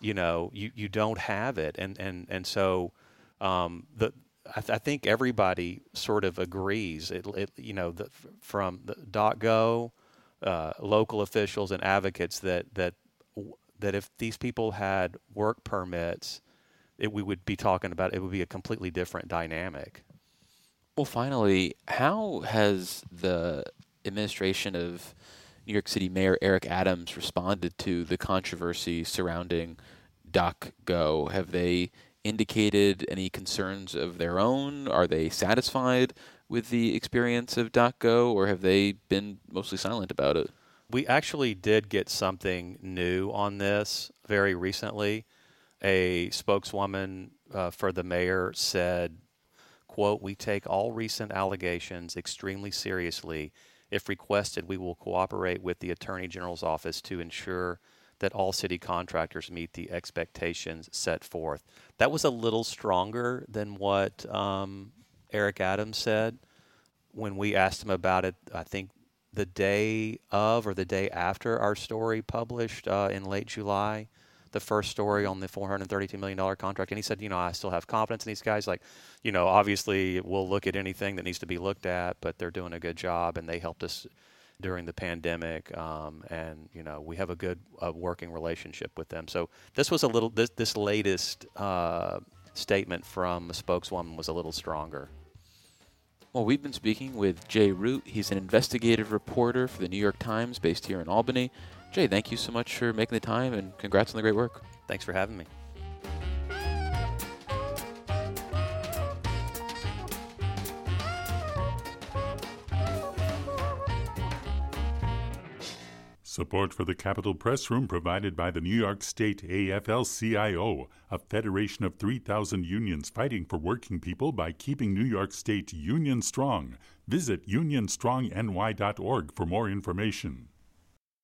you 0.00 0.14
know 0.14 0.50
you, 0.52 0.70
you 0.74 0.88
don't 0.88 1.18
have 1.18 1.58
it. 1.58 1.76
And 1.78 1.98
and 1.98 2.26
and 2.28 2.46
so 2.46 2.92
um, 3.40 3.86
the 3.94 4.12
I, 4.54 4.60
th- 4.60 4.70
I, 4.70 4.78
think 4.78 5.06
everybody 5.06 5.82
sort 5.92 6.24
of 6.24 6.38
agrees. 6.38 7.10
It, 7.10 7.26
it 7.36 7.50
you 7.56 7.72
know 7.72 7.92
the, 7.92 8.08
from 8.40 8.80
the. 8.84 8.94
DocGo 8.94 9.90
uh, 10.42 10.72
local 10.80 11.22
officials 11.22 11.70
and 11.72 11.82
advocates 11.82 12.38
that 12.40 12.66
that 12.74 12.94
that 13.78 13.94
if 13.94 14.10
these 14.18 14.36
people 14.36 14.72
had 14.72 15.16
work 15.34 15.64
permits 15.64 16.40
it, 16.98 17.12
we 17.12 17.22
would 17.22 17.44
be 17.44 17.56
talking 17.56 17.92
about 17.92 18.14
it 18.14 18.22
would 18.22 18.32
be 18.32 18.42
a 18.42 18.46
completely 18.46 18.90
different 18.90 19.28
dynamic 19.28 20.04
well 20.96 21.04
finally 21.04 21.74
how 21.88 22.40
has 22.40 23.02
the 23.10 23.64
administration 24.04 24.76
of 24.76 25.14
New 25.66 25.72
York 25.72 25.88
City 25.88 26.08
Mayor 26.08 26.38
Eric 26.40 26.66
Adams 26.66 27.16
responded 27.16 27.76
to 27.78 28.04
the 28.04 28.16
controversy 28.16 29.02
surrounding 29.02 29.76
DocGo? 30.30 31.32
Have 31.32 31.50
they 31.50 31.90
indicated 32.22 33.04
any 33.08 33.28
concerns 33.28 33.94
of 33.94 34.18
their 34.18 34.38
own? 34.38 34.86
Are 34.86 35.08
they 35.08 35.28
satisfied 35.28 36.14
with 36.48 36.70
the 36.70 36.94
experience 36.94 37.56
of 37.56 37.72
DocGo, 37.72 38.32
or 38.32 38.46
have 38.46 38.60
they 38.60 38.92
been 39.08 39.38
mostly 39.50 39.76
silent 39.76 40.12
about 40.12 40.36
it? 40.36 40.50
We 40.88 41.04
actually 41.06 41.54
did 41.54 41.88
get 41.88 42.08
something 42.08 42.78
new 42.80 43.30
on 43.32 43.58
this 43.58 44.12
very 44.28 44.54
recently. 44.54 45.24
A 45.82 46.30
spokeswoman 46.30 47.32
uh, 47.52 47.70
for 47.70 47.92
the 47.92 48.02
mayor 48.02 48.52
said, 48.54 49.18
quote, 49.86 50.22
we 50.22 50.34
take 50.34 50.66
all 50.66 50.92
recent 50.92 51.32
allegations 51.32 52.16
extremely 52.16 52.70
seriously 52.70 53.52
if 53.90 54.08
requested, 54.08 54.66
we 54.68 54.76
will 54.76 54.96
cooperate 54.96 55.62
with 55.62 55.78
the 55.78 55.90
Attorney 55.90 56.26
General's 56.26 56.62
office 56.62 57.00
to 57.02 57.20
ensure 57.20 57.78
that 58.18 58.32
all 58.32 58.52
city 58.52 58.78
contractors 58.78 59.50
meet 59.50 59.74
the 59.74 59.90
expectations 59.90 60.88
set 60.90 61.22
forth. 61.22 61.64
That 61.98 62.10
was 62.10 62.24
a 62.24 62.30
little 62.30 62.64
stronger 62.64 63.44
than 63.48 63.76
what 63.76 64.26
um, 64.34 64.92
Eric 65.32 65.60
Adams 65.60 65.98
said 65.98 66.38
when 67.12 67.36
we 67.36 67.54
asked 67.54 67.82
him 67.82 67.90
about 67.90 68.24
it. 68.24 68.34
I 68.54 68.64
think 68.64 68.90
the 69.32 69.46
day 69.46 70.18
of 70.30 70.66
or 70.66 70.74
the 70.74 70.84
day 70.84 71.10
after 71.10 71.58
our 71.58 71.76
story 71.76 72.22
published 72.22 72.88
uh, 72.88 73.10
in 73.12 73.24
late 73.24 73.46
July 73.46 74.08
the 74.52 74.60
first 74.60 74.90
story 74.90 75.26
on 75.26 75.40
the 75.40 75.48
$432 75.48 76.18
million 76.18 76.56
contract. 76.56 76.90
And 76.90 76.98
he 76.98 77.02
said, 77.02 77.20
you 77.20 77.28
know, 77.28 77.38
I 77.38 77.52
still 77.52 77.70
have 77.70 77.86
confidence 77.86 78.26
in 78.26 78.30
these 78.30 78.42
guys. 78.42 78.66
Like, 78.66 78.82
you 79.22 79.32
know, 79.32 79.46
obviously 79.46 80.20
we'll 80.20 80.48
look 80.48 80.66
at 80.66 80.76
anything 80.76 81.16
that 81.16 81.24
needs 81.24 81.38
to 81.40 81.46
be 81.46 81.58
looked 81.58 81.86
at, 81.86 82.16
but 82.20 82.38
they're 82.38 82.50
doing 82.50 82.72
a 82.72 82.80
good 82.80 82.96
job 82.96 83.38
and 83.38 83.48
they 83.48 83.58
helped 83.58 83.82
us 83.82 84.06
during 84.60 84.86
the 84.86 84.92
pandemic. 84.92 85.76
Um, 85.76 86.24
and, 86.30 86.68
you 86.72 86.82
know, 86.82 87.00
we 87.00 87.16
have 87.16 87.30
a 87.30 87.36
good 87.36 87.58
uh, 87.84 87.92
working 87.92 88.32
relationship 88.32 88.92
with 88.96 89.08
them. 89.08 89.28
So 89.28 89.48
this 89.74 89.90
was 89.90 90.02
a 90.02 90.08
little, 90.08 90.30
this, 90.30 90.50
this 90.50 90.76
latest 90.76 91.46
uh, 91.56 92.20
statement 92.54 93.04
from 93.04 93.48
the 93.48 93.54
spokeswoman 93.54 94.16
was 94.16 94.28
a 94.28 94.32
little 94.32 94.52
stronger. 94.52 95.10
Well, 96.32 96.44
we've 96.44 96.62
been 96.62 96.74
speaking 96.74 97.14
with 97.14 97.48
Jay 97.48 97.72
Root. 97.72 98.02
He's 98.04 98.30
an 98.30 98.36
investigative 98.36 99.10
reporter 99.10 99.68
for 99.68 99.80
the 99.80 99.88
New 99.88 99.96
York 99.96 100.18
Times 100.18 100.58
based 100.58 100.86
here 100.86 101.00
in 101.00 101.08
Albany. 101.08 101.50
Jay, 101.96 102.06
thank 102.06 102.30
you 102.30 102.36
so 102.36 102.52
much 102.52 102.76
for 102.76 102.92
making 102.92 103.16
the 103.16 103.20
time 103.20 103.54
and 103.54 103.72
congrats 103.78 104.12
on 104.12 104.18
the 104.18 104.22
great 104.22 104.36
work. 104.36 104.62
Thanks 104.86 105.02
for 105.02 105.14
having 105.14 105.38
me. 105.38 105.46
Support 116.22 116.74
for 116.74 116.84
the 116.84 116.94
Capitol 116.94 117.34
Press 117.34 117.70
Room 117.70 117.88
provided 117.88 118.36
by 118.36 118.50
the 118.50 118.60
New 118.60 118.76
York 118.76 119.02
State 119.02 119.42
AFL 119.48 120.04
CIO, 120.04 120.90
a 121.10 121.18
federation 121.18 121.86
of 121.86 121.96
3,000 121.96 122.66
unions 122.66 123.08
fighting 123.08 123.46
for 123.46 123.56
working 123.56 124.00
people 124.00 124.32
by 124.32 124.52
keeping 124.52 124.92
New 124.92 125.00
York 125.00 125.32
State 125.32 125.72
union 125.72 126.20
strong. 126.20 126.76
Visit 127.08 127.48
unionstrongny.org 127.48 129.32
for 129.32 129.46
more 129.46 129.70
information. 129.70 130.48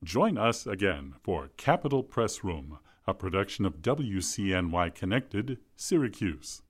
Join 0.05 0.37
us 0.37 0.67
again 0.67 1.15
for 1.23 1.51
Capitol 1.57 2.03
Press 2.03 2.43
Room, 2.43 2.81
a 3.07 3.15
production 3.15 3.65
of 3.65 3.83
WCNY 3.83 4.93
Connected, 4.97 5.59
Syracuse. 5.77 6.63